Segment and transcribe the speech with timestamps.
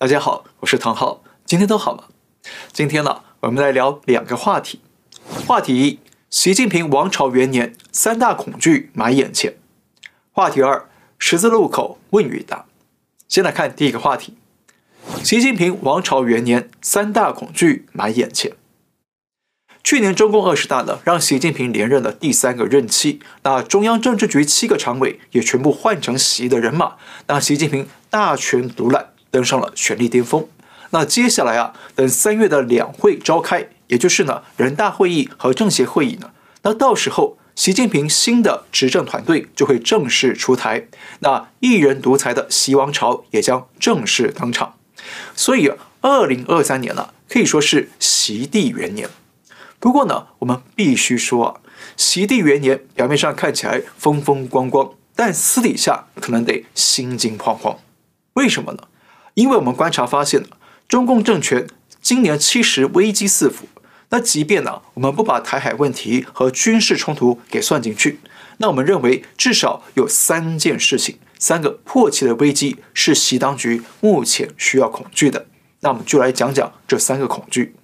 [0.00, 2.04] 大家好，我是唐浩，今天都好吗？
[2.72, 4.80] 今天呢，我们来聊两个话题。
[5.44, 5.98] 话题一：
[6.30, 9.56] 习近平王朝元年，三大恐惧埋眼前。
[10.30, 10.88] 话题二：
[11.18, 12.66] 十字路口问与答。
[13.26, 14.34] 先来看第一个话题：
[15.24, 18.52] 习近平王朝元年，三大恐惧埋眼前。
[19.82, 26.94] 去年中共二十大呢，让习近平连任了第三个任期，那中央政治局七个常委也全部换成习的人马，
[27.26, 29.08] 那习近平大权独揽。
[29.30, 30.46] 登上了权力巅峰。
[30.90, 36.30] 那接下来啊，等三月的两会召开，也就是呢人大会议和政协会议呢，
[36.62, 40.86] 那到时候习近平新的执政团队就会正式出台，
[41.20, 44.76] 那一人独裁的习王朝也将正式登场。
[45.34, 49.08] 所以啊，二零二三年呢，可以说是习帝元年。
[49.78, 51.60] 不过呢，我们必须说啊，
[51.96, 57.76] 习帝元年表面上看起来风风光光，但私底下可能得心惊惶惶。
[58.32, 58.78] 为什么呢？
[59.38, 60.44] 因为我们观察发现，
[60.88, 61.68] 中共政权
[62.02, 63.68] 今年其实危机四伏。
[64.08, 68.18] 那即便呢，我们不把台海问题和军事冲突给算进去，
[68.56, 75.46] 那我们认为至少有三件事情，三个迫切的危机是习当局目前需要恐惧的。
[75.82, 77.76] 那我们就来讲讲这三个恐惧。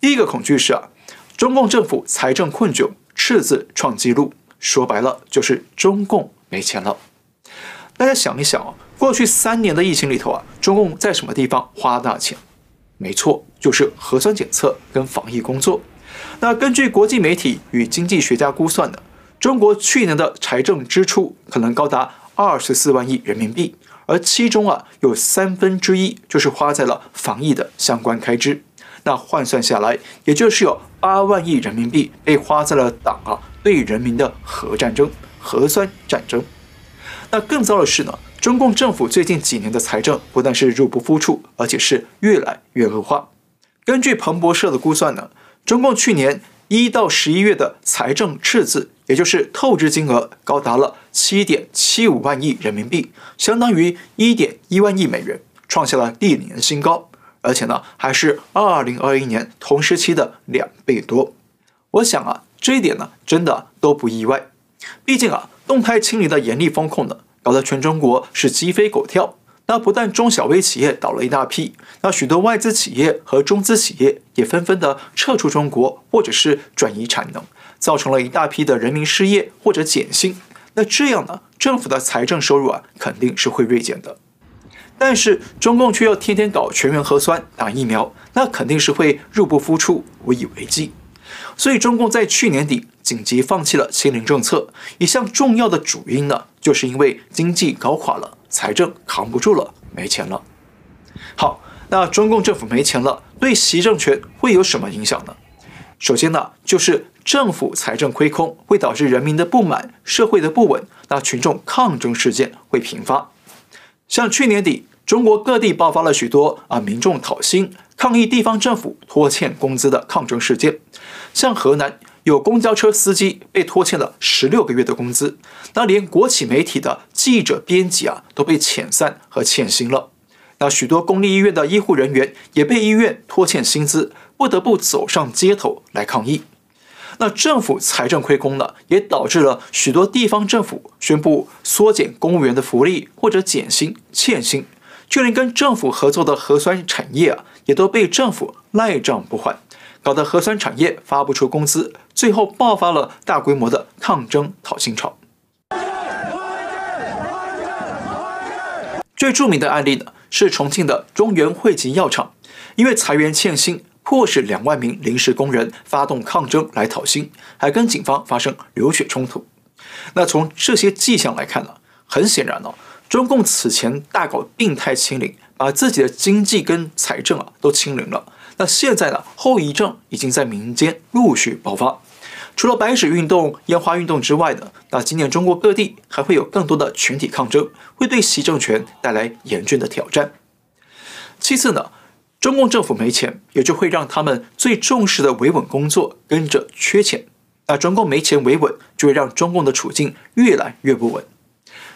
[0.00, 0.90] 第一个恐惧是啊，
[1.36, 6.96] 中共政府财政困窘，赤字创纪录，说白了就是中共没钱了。
[7.96, 8.74] 大家想一想啊。
[8.98, 12.38] 过去三年的疫情里头啊，中共在什么地方花大钱？
[12.96, 15.80] 没错，就是核酸检测跟防疫工作。
[16.40, 18.98] 那根据国际媒体与经济学家估算呢，
[19.40, 23.74] 中国去年的财政支出可能高达二十四万亿人民币，
[24.06, 28.62] 而其中啊有三分之一就是花在了防疫的相关开支。
[29.02, 36.42] 那换算下来，也就是有八万亿人民币被花在了党啊对人民的核战争、核酸战争。
[37.30, 38.18] 那更糟的是呢。
[38.44, 43.30] 中共政府最近几年的财政不但是入不敷出，而且是越来越恶化。
[43.86, 45.30] 根据彭博社的估算呢，
[45.64, 57.08] 中共去年一到十一月的财政赤字，也就是透支金额，高达了七点七五万亿人民币，相当于一点一万亿美元，创下了历年新高。
[57.40, 61.32] 而且呢，还是二零二一年同时期的两倍多。
[61.92, 64.48] 我想啊，这一点呢，真的都不意外。
[65.02, 67.20] 毕竟啊，动态清零的严厉风控呢。
[67.44, 77.44] 搞得全中国是鸡飞狗跳，那不但中小微企业倒了一大批，那许多外资企业和中资企业也纷纷的撤出中国，或者是转移产能，
[77.78, 80.40] 造成了一大批的人民失业或者减薪。
[80.72, 84.16] 那这样呢，政府的财政收入啊，肯定是会锐减的。
[84.96, 90.92] 但是中共却要天天搞全员核酸、打疫苗，那肯定是会入不敷出、无以为继。
[91.56, 100.42] 所以中共在去年底紧急放弃了清零政策，一项重要的主因呢，就是因为经济搞垮了，财政扛不住了，没钱了。
[101.36, 105.36] 好，那中共政府没钱了，对习政权会有什么影响呢？
[105.98, 113.30] 首先呢，就是政府财政亏空会导致人民的不满、社会的不稳，那群众抗争事件会频发。
[114.08, 120.78] 像去年底，中国各地爆发了许多啊民众讨薪、抗议地方政府拖欠工资的抗争事件，
[121.32, 121.98] 像河南。
[122.24, 125.36] 有公交车司机被拖欠了十六个月的工资，
[125.74, 130.08] 那连国企媒体的记者、编辑啊都被遣散和欠薪了。
[130.58, 136.44] 那许多公立医院的医护人员也被医院拖欠薪资，不得不走上街头来抗议。
[137.18, 144.64] 那政府财政亏空了，也导致了许多地方政府宣布缩减公务员的福利或者减薪、欠薪，
[145.14, 149.56] 就连跟政府合作的核酸产业啊，也都被政府赖账不还。
[150.02, 155.16] 搞得核酸产业发不出工资，最后爆发了大规模的抗争讨薪潮。
[159.16, 162.32] 最著名的案例呢，是重庆的中原汇集药厂，
[162.74, 169.46] 因为裁员欠薪，迫使两万名临时工人发动抗争来讨薪，还跟警方发生流血冲突。
[170.14, 172.74] 那从这些迹象来看呢，很显然哦，
[173.14, 178.26] 中共此前大搞病态清零，把自己的经济跟财政啊都清零了。
[178.56, 182.00] 那现在呢，后遗症已经在民间陆续爆发。
[182.56, 190.32] 除了白纸运动、烟花运动之外呢，那今年中国各地还会有更多的群体抗争，会对习政权带来严峻的挑战。
[191.38, 191.92] 其次呢，
[192.40, 197.26] 中共政府没钱，也就会让他们最重视的维稳工作跟着缺钱。
[197.68, 201.24] 那中共没钱维稳，就会让中共的处境越来越不稳。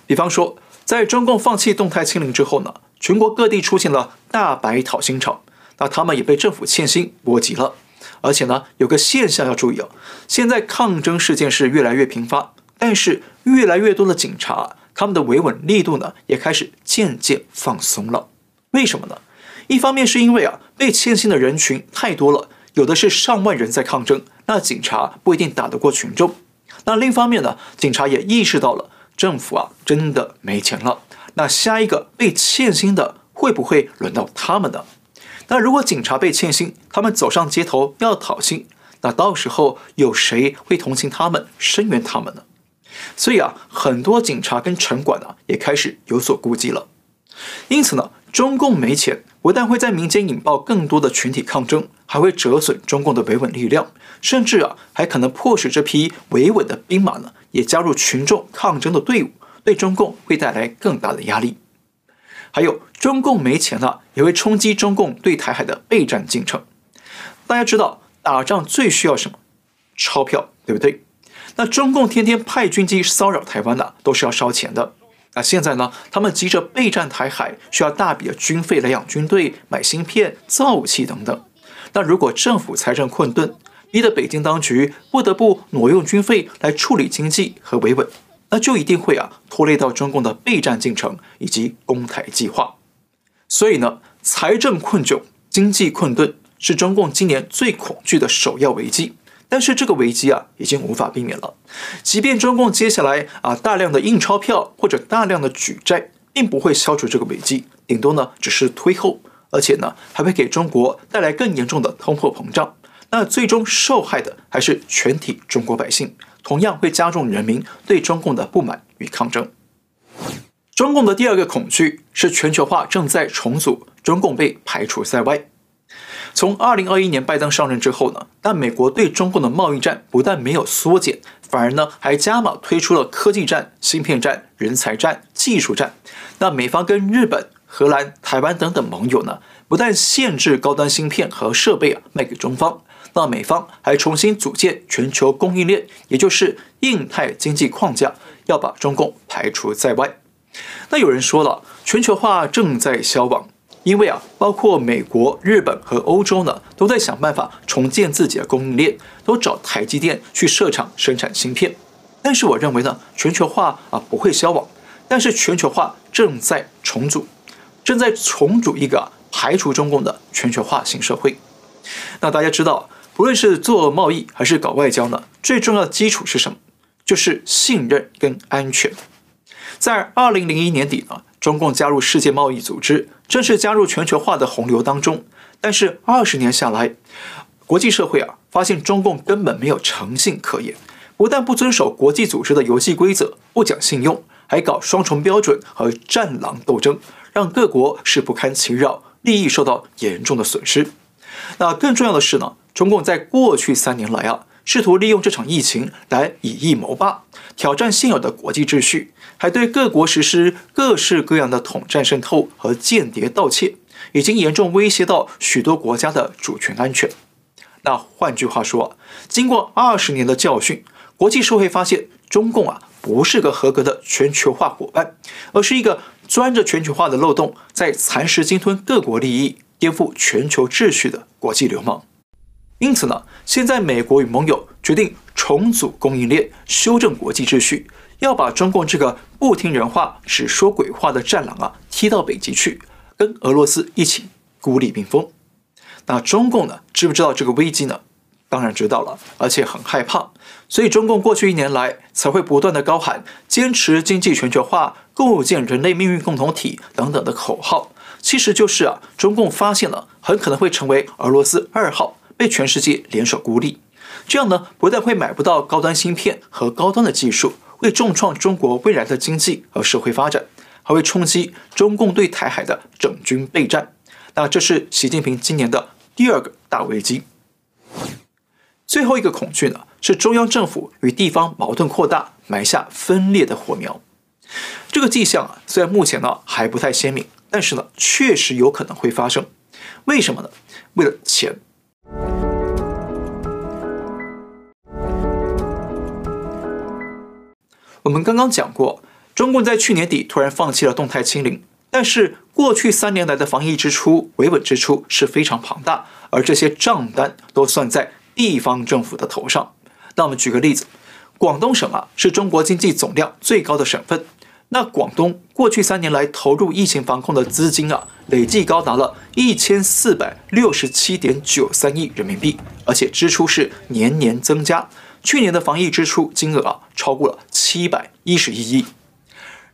[0.06, 0.56] 比方说，
[0.88, 5.42] 在中共放弃动态清零之后呢，全国各地出现了大白讨薪潮。
[5.76, 7.74] 那他们也被政府欠薪波及了，
[8.22, 9.90] 而且呢，有个现象要注意哦，
[10.26, 18.28] 现在抗争事件是越来越频发，但是越来越多的警察，他们的维稳力度呢，也开始渐渐放松了。
[18.70, 19.18] 为什么呢？
[19.66, 26.34] 一方面是因为啊，被欠薪的人群太多了，有的是上万人在抗争，那警察不一定打得过群众。
[26.86, 28.88] 那另一方面呢，警察也意识到了
[29.18, 31.00] 政府啊真的没钱了。
[31.34, 34.84] 那下一个被欠薪的会不会轮到他们呢？
[35.48, 38.66] 那如果警察被欠薪，他们走上街头要讨薪，
[39.02, 42.44] 那到时候有谁会同情他们、声援他们呢？
[43.16, 46.88] 所以啊，很多警察跟城管呢也开始有所顾忌了。
[47.68, 53.90] 因此呢，中共没钱，不但会在民间引爆更多的群体抗争，还会折损中共的维稳力量，
[54.20, 59.30] 甚至啊，还可能迫使这批维稳的兵马呢也加入群众抗争的队伍，
[59.64, 61.56] 对中共会带来更大的压力。
[62.50, 66.64] 还有，中共没钱了，也会冲击中共对台海的备战进程。
[67.46, 69.38] 大家知道，打仗最需要什么？
[69.96, 71.04] 钞票，对不对？
[71.56, 74.94] 那中共天天派军机骚扰台湾的，都是要烧钱的。
[75.34, 75.92] 那现在呢？
[76.10, 81.44] 他们急着备战台海，需要大笔的军费来养军队、买芯片、造武器等等。
[81.92, 83.54] 那如果政府财政困顿，
[83.90, 88.06] 逼得北京当局不得不挪用军费来处理经济和维稳，
[88.50, 92.74] 那就一定会啊拖累到中共的备战进程以及攻台计划。
[93.48, 99.14] 所以呢，财政困窘、经济困顿是中共今年最恐惧的首要危机。
[99.48, 101.54] 但是这个危机啊，已经无法避免了。
[102.02, 112.76] 即便中共接下来啊大量的印钞票或者大量的举债，并不会消除这个危机，顶多呢只是推后，而且呢还会给中国带来更严重的通货膨胀。
[113.10, 119.50] 那最终受害的还是全体中国百姓，同样会加重人民对中共的不满与抗争。
[120.74, 125.48] 中共的第二个恐惧是全球化正在重组，中共被排除在外。
[126.34, 131.18] 从二零二一年拜登上任之后呢，但美国对中共的贸易战不但没有缩减，
[131.48, 135.94] 反而呢还加码推出了科技战、芯片战、人才战、技术战。
[136.38, 142.82] 那美方跟日本、荷兰、台湾等等盟友呢，不但限制高端芯片和设备啊卖给中方，
[143.14, 148.14] 那美方还重新组建全球供应链，也就是印太经济框架，
[148.46, 150.18] 要把中共排除在外。
[150.90, 153.48] 那有人说了，全球化正在消亡。
[153.84, 161.74] 因为啊，包括美国、日本和欧洲呢，都在想办法重建自己的供应链，都找台积电去设厂生产芯片。
[162.20, 164.68] 但是我认为呢，全球化啊不会消亡，
[165.06, 167.26] 但是全球化正在重组，
[167.82, 171.38] 正在重组一个排除中共的全球化新社会。
[172.20, 176.58] 那大家知道，不论是做贸易还是搞外交呢，最重要的基础是什么？
[177.04, 178.92] 就是信任跟安全。
[179.78, 183.08] 在二零零一年底呢，中共加入世界贸易组织。
[183.26, 185.24] 正式加入全球化的洪流当中，
[185.60, 186.94] 但是二十年下来，
[187.66, 190.74] 国际社会啊发现中共根本没有诚信可言，
[191.16, 196.98] 不但不遵守国际组织的游戏规则，不讲信用，还搞双重标准和战狼斗争，
[197.32, 200.90] 让各国是不堪其扰，利益受到严重的损失。
[201.58, 207.24] 那更重要的是呢，中共在过去三年来啊，试图利用这场疫情来以疫谋霸，
[207.56, 209.12] 挑战现有的国际秩序。
[209.38, 213.76] 还对各国实施各式各样的统战渗透和间谍盗窃，
[214.12, 217.08] 已经严重威胁到许多国家的主权安全。
[217.82, 218.98] 那换句话说，
[219.28, 220.84] 经过二十年的教训，
[221.16, 225.16] 国际社会发现中共啊不是个合格的全球化伙伴，
[225.52, 232.02] 而是一个钻着全球化的漏洞，在蚕食鲸吞各国利益、颠覆全球秩序的国际流氓。
[232.80, 237.86] 因此呢，现在美国与盟友决定重组供应链，修正国际秩序。
[238.20, 242.80] 要把中共这个不听人话、只说鬼话的战狼啊踢到北极去，
[243.16, 244.26] 跟俄罗斯一起
[244.60, 245.28] 孤立冰封。
[246.06, 248.00] 那中共呢，知不知道这个危机呢？
[248.48, 250.30] 当然知道了，而且很害怕。
[250.70, 263.80] 所以中共过去一年来才会不断的高喊“坚持经济全球化，构建人类命运共同体”等等的口号，其实就是啊，中共发现了很可能会成为俄罗斯二号，被全世界联手孤立。
[264.26, 267.52] 这样呢，不但会买不到高端芯片和高端的技术。
[267.78, 270.44] 会重创中国未来的经济和社会发展，
[270.82, 273.94] 还会冲击中共对台海的整军备战。
[274.34, 277.22] 那这是习近平今年的第二个大危机。
[278.84, 284.00] 最后一个恐惧呢，是中央政府与地方矛盾扩大，埋下分裂的火苗。
[284.90, 289.46] 这个迹象啊，虽然目前呢还不太鲜明，但是呢确实有可能会发生。
[290.06, 290.50] 为什么呢？
[290.94, 291.60] 为了钱。
[298.02, 299.02] 我们刚刚讲过，
[299.34, 309.72] 中共在去年底突然放弃了动态清零，但是过去三年来的防疫支出、维稳支出是非常庞大，而这些账单都算在地方政府的头上。
[310.16, 310.86] 那我们举个例子，
[311.38, 314.24] 广东省啊是中国经济总量最高的省份，
[314.70, 324.88] 那广东过去三年来投入疫情防控的资金啊，累计高达了一千四百六十七点九三亿人民币，而且支出是年年增加。
[325.22, 328.84] 去年的防疫支出金额啊，超过了七百一十一亿。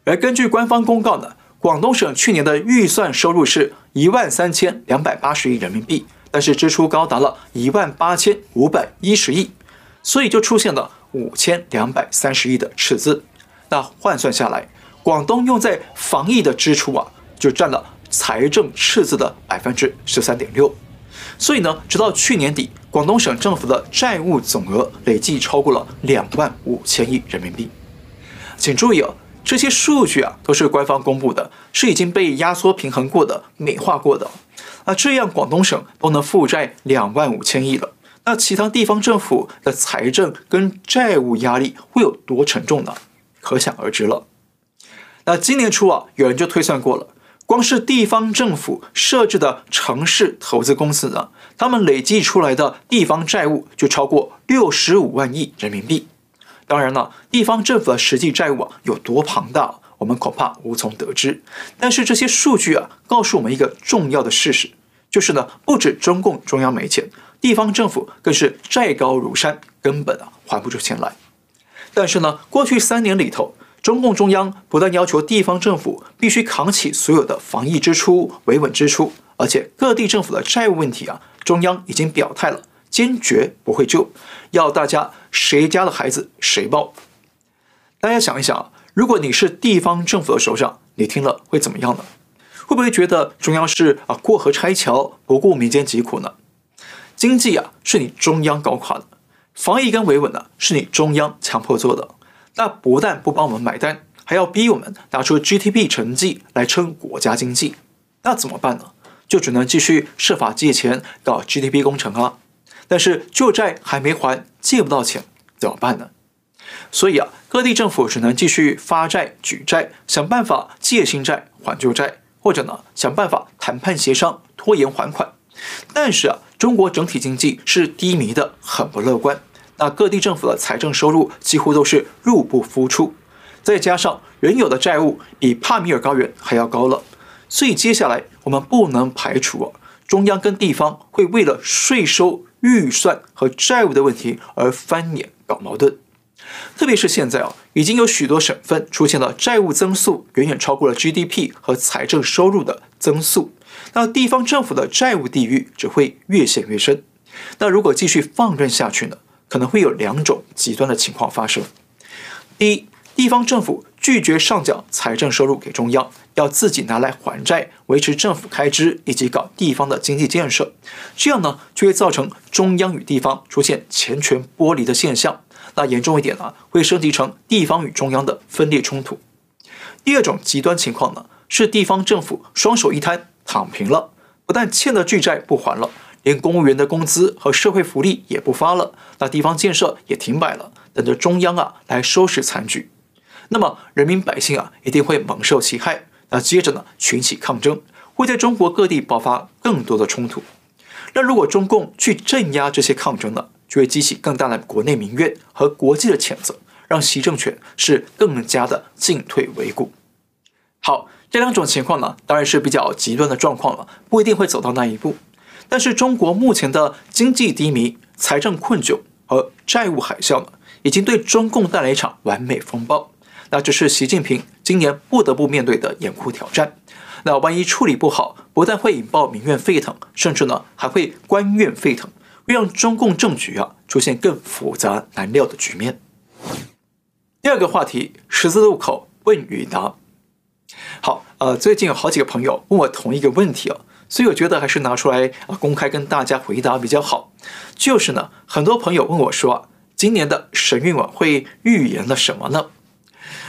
[0.04, 9.50] 而根据官方公告呢，广东省去年的预算收入是一万三千两百八十亿人民币，但是支出高达了一万八千五百一十亿，
[10.02, 13.24] 所以就出现了五千两百三十亿的赤字。
[13.70, 14.68] 那换算下来，
[15.02, 17.06] 广东用在防疫的支出啊，
[17.38, 20.74] 就占了财政赤字的百分之十三点六。
[21.38, 27.68] 所以呢，直到去年底，广东省政府的债务总额累计超过了两万五千亿人民币。
[28.56, 29.12] 请注意啊，
[29.44, 34.30] 这些数据啊都是官方公布的，是已经被压缩平衡过的、美化过的。
[34.86, 37.92] 那这样广东省都能负债两万五千亿了，
[38.24, 42.94] 那其他地方政府的财政跟债务压力会有多沉重呢？
[43.40, 44.26] 可想而知了。
[45.26, 47.08] 那今年初啊，有人就推算过了，
[47.46, 56.08] 光是地方政府设置的城市投资公司呢，他们累计出来的地方债务就超过六十五万亿人民币。
[56.66, 61.42] 当然了，地方政府的实际债务啊有多庞大，我们恐怕无从得知。
[61.78, 64.70] 但是这些数据啊，告诉我们一个重要的事实，
[65.10, 67.10] 就是呢，不止中共中央没钱，
[67.42, 71.14] 地方政府更是债高如山，根本啊还不出钱来。
[71.92, 84.10] 但是呢，过去三年里头，中共中央不但要求地方政府必须扛起所有的防疫支出、维稳支出，而且各地政府的债务问题啊，中央已经表态了，坚决不会救，
[84.52, 86.94] 要大家谁家的孩子谁抱。
[88.00, 92.06] 大家想一想，如果你是地方政府的首长，你听了会怎么样呢？
[92.66, 96.32] 会不会觉得中央是啊过河拆桥，不顾民间疾苦呢？
[97.14, 99.04] 经济啊是你中央搞垮的，
[99.52, 102.08] 防疫跟维稳呢是你中央强迫做的。
[102.56, 107.75] 那不但不帮我们买单，还要逼我们拿出 GDP 成绩来撑国家经济，
[108.23, 108.92] 那怎么办呢？
[109.26, 112.38] 就只能继续设法借钱搞 GDP 工程啊。
[112.87, 115.25] 但是旧债还没还，借不到钱，
[115.58, 116.11] 怎么办呢？
[116.92, 125.32] 所以啊，各地政府只能继续发债举债，想办法借新债还旧债，或者呢，想办法谈判协商拖延还款。
[125.92, 129.40] 但是啊，中国整体经济是低迷的，很不乐观。
[129.76, 133.14] 那各地政府的财政收入几乎都是入不敷出，
[133.62, 137.02] 再加上原有的债务比帕米尔高原还要高了，
[137.48, 139.72] 所以接下来我们不能排除啊，
[140.06, 145.96] 中央跟地方会为了税收、预算和债务的问题而翻脸搞矛盾。
[146.76, 153.50] 特别是现在啊，已经有许多省份出现了债务增速远远超过了 GDP 和财政收入的增速，
[153.94, 157.02] 那地方政府的债务地狱只会越陷越深。
[157.58, 159.16] 那如果继续放任下去呢？
[159.54, 161.62] 可能会有两种极端的情况发生。
[162.58, 170.73] 第一，地方政府拒绝上缴财政收入给中央，要自己拿来还债、维持政府开支以及搞地方的经济建设，
[171.16, 175.42] 这样呢就会造成中央与地方出现钱权剥离的现象。
[175.76, 179.20] 那严重一点呢，会升级成地方与中央的分裂冲突。
[180.02, 184.11] 第二种极端情况呢，是地方政府双手一摊躺平了，
[184.44, 185.90] 不但欠的巨债不还了。
[186.24, 192.90] 连公务员的工资和社会福利也不发了，那地方建设也停摆了，等着中央啊来收拾残局。
[193.50, 196.06] 那么人民百姓啊一定会蒙受其害。
[196.30, 197.80] 那接着呢群起抗争，
[198.14, 200.42] 会在中国各地爆发更多的冲突。
[201.12, 206.56] 那如果中共去镇压这些抗争呢，就会激起更大的国内民怨和国际的谴责，
[206.88, 209.92] 让习政权是更加的进退维谷。
[210.80, 215.16] 好，这两种情况呢，当然是比较极端的状况了，不一定会走到那一步。
[215.68, 220.52] 但是中国目前的经济低迷、财政困窘和债务海啸呢，
[220.83, 223.11] 已经对中共带来一场完美风暴。
[223.50, 226.76] 那这是习近平今年不得不面对的严酷挑战。
[227.25, 232.11] 那万一处理不好，不但会引爆民怨沸腾，甚至呢还会官怨沸腾，
[232.47, 236.00] 会让中共政局啊出现更复杂难料的局面。
[237.40, 239.94] 第二个话题，十字路口问与答。
[241.00, 243.80] 好，呃，最近有好几个朋友问我同一个问题啊。
[244.08, 247.32] 所以我觉得还是拿出来啊，公开跟大家回答比较好。
[247.75, 252.66] 就是呢，很多朋友问我说啊，今年的神韵晚会预言了什么呢？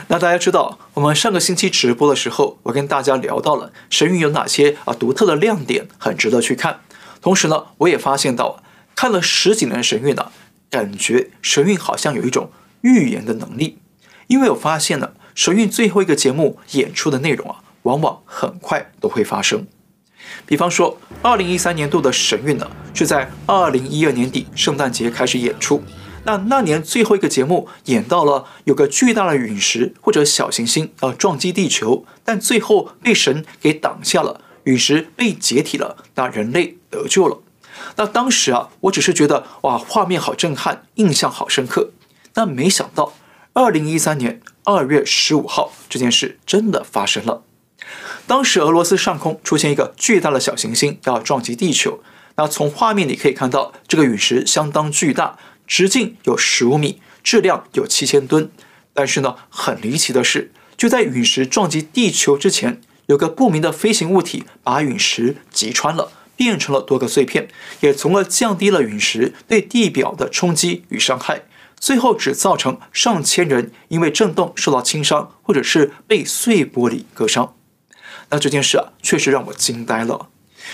[0.08, 6.82] 那大家知道，我们上个星期直播的时候，我跟大家聊到了神韵有哪些啊独特的亮点，很值得去看。
[7.22, 8.62] 同时呢，我也发现到，
[8.96, 10.32] 看了十几年神韵呢，
[10.70, 13.80] 感觉神韵好像有一种预言的能力。
[14.28, 19.66] 因为我发现呢，神韵最后一个节目演出的内容啊，往往很快都会发生。
[20.46, 25.84] 比方说，二零一三年度的神韵呢，是在二零一二年底圣诞节开始演出。
[26.24, 37.40] 那那年最后一个节目演到了有个巨大的陨石或者小行星要撞击地球，但最后被神给挡下了，陨石被解体了，那人类得救了。
[37.98, 41.92] 那当时啊，我只是觉得哇，画面好震撼，印象好深刻。
[42.34, 43.14] 但没想到，
[43.54, 47.44] 二零一三年二月十五号，这件事真的发生了。
[48.28, 52.02] 当时俄罗斯上空出现一个巨大的小行星要撞击地球。
[52.38, 58.52] 那从画面里可以看到，这个陨石相当巨大，直径有十五米，质量有七千吨。
[58.94, 67.48] 但是呢，很离奇的是，就在陨石撞击地球之前，有个不明的飞行物体把陨石击穿了，变成了多个碎片，
[67.82, 71.44] 也从而降低了陨石对地表的冲击与伤害。
[71.80, 77.55] 最后只造成上千人因为震动受到轻伤，或者是被碎玻璃割伤。
[78.36, 80.28] 那这件事啊，确实让我惊呆了。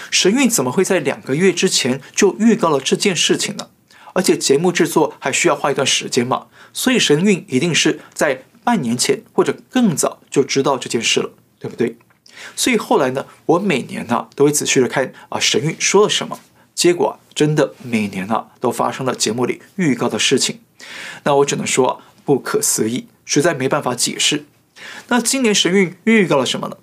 [0.10, 3.70] 神韵怎么会在两个月之前就预告了这件事情呢？
[4.14, 11.98] 而且节目制作还需要花一段时间嘛，所以神韵一定是在半年前或者更早就知道这件事了，对不对？
[12.56, 16.40] 所以后来呢，我每年呢都会仔细的看啊神韵说了什么，
[16.74, 20.62] 结果真的每年啊都发生了节目里预告的事情，
[21.26, 24.46] 那我只能说不可思议，实在没办法解释。
[25.10, 26.78] 那今年神韵预告了什么呢？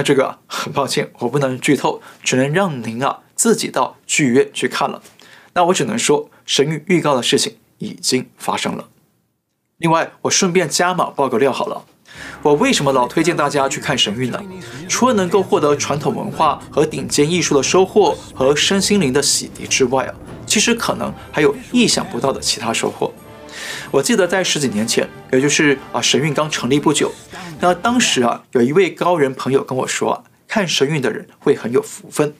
[0.00, 5.02] 那这个 很抱歉，我不能剧透，只能让您啊自己到剧院去看了。
[5.52, 8.88] 那我只能说，神韵预告的事情已经发生了。
[9.76, 11.84] 另外，我顺便加码爆个料好了，
[12.40, 14.42] 我为什么老推荐大家去看神韵呢？
[14.88, 20.14] 除了能够获得传统文化和顶尖艺术的收获和身心灵的洗涤之外啊，
[20.46, 23.12] 其实可能还有意想不到的其他收获。
[23.92, 27.10] 我记得在十几年前，也就是啊神韵刚成立不久。
[27.58, 32.32] 那当时啊，有一位高人朋友跟我说啊，看神韵的人会很有福分。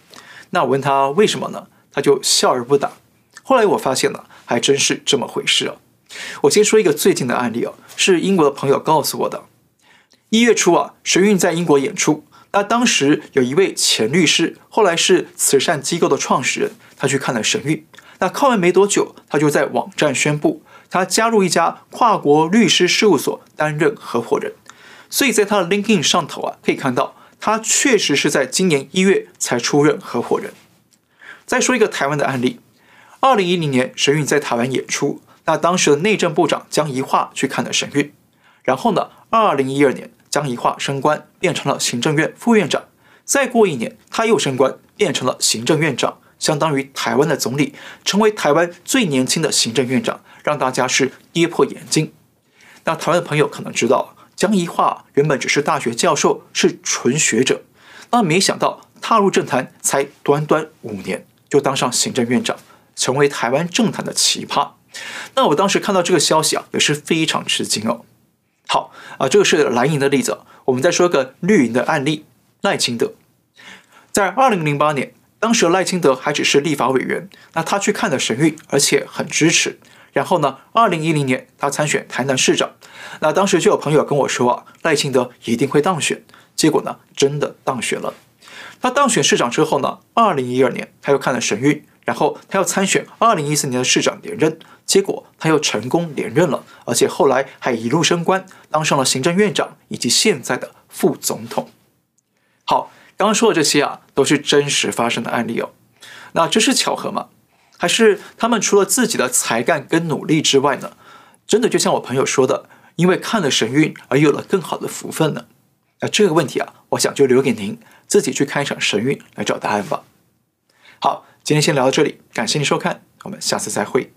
[0.50, 1.66] 那我问他为什么呢？
[1.92, 2.92] 他就笑而不答。
[3.42, 5.74] 后来我发现了，还真是这么回事啊。
[6.42, 9.42] 我先说一个最近的案例啊，是英国的朋友告诉我的。
[10.28, 12.24] 一月初啊，神韵在英国演出。
[12.52, 17.84] 那当时有一位前律师，后来是慈善机构的创始人，他去看了神韵。
[18.20, 24.52] 那看完没多久，他就在网站宣布，他加入一家跨国律师事务所担任合伙人。
[25.08, 30.52] 所以在他的 LinkedIn 上头啊，可以看到他确实是在今年一月才出任合伙人。
[31.46, 32.60] 再说一个台湾的案例，
[33.20, 38.12] 二零一零年神韵在台湾演出，那当时的内政部长江宜桦去看了神韵，
[38.62, 42.84] 然后呢，二零一二年江宜桦升官变成了行政院副院长，
[43.24, 47.74] 再过一年他又升官变成了行政院长，相当于台湾的总理，
[48.04, 52.12] 成为台湾最年轻的行政院长，让大家是跌破眼镜。
[52.84, 54.16] 那台湾的朋友可能知道。
[54.36, 57.60] 江宜樺原本只是大学教授，是纯学者，
[58.10, 62.56] 那没想到踏入政坛才短短五年，就当上行政院长，
[62.96, 64.70] 成为台湾政坛的奇葩。
[65.34, 68.06] 那我当时看到这个消息啊，也是非常吃惊哦。
[68.66, 72.24] 好啊，这个是蓝营的例子，我们再说个绿营的案例，
[72.62, 73.12] 赖清德。
[74.10, 79.78] 在二零零八年，当时赖清德还只是立法委员，那他去看了神韵，而且很支持。
[80.12, 82.70] 然后呢，二零一零年他参选台南市长，
[83.20, 86.22] 那当时就有朋友跟我说啊，赖清德一定会当选。
[86.56, 88.12] 结果呢，真的当选了。
[88.82, 101.70] 他当选市长之后呢，二零一二年他又看了神韵，然后他要参选二零一四年的市长连任，结果他又成功连任了，而且后来还一路升官，当上了行政院长以及现在的副总统。
[102.64, 105.70] 好，刚刚说的这些啊，都是真实发生的案例哦。
[106.32, 107.28] 那这是巧合吗？
[107.80, 110.98] 还是他们除了自己的才干跟努力之外呢，
[111.46, 115.46] 真的就像我朋友说的，因为看了神韵而有了更好的福分呢？
[116.00, 120.02] 那这个问题啊，我想就留给您自己去看一场神韵来找答案吧。
[121.00, 124.12] 好，今天先聊到这里，感谢您收看，我们下次再会。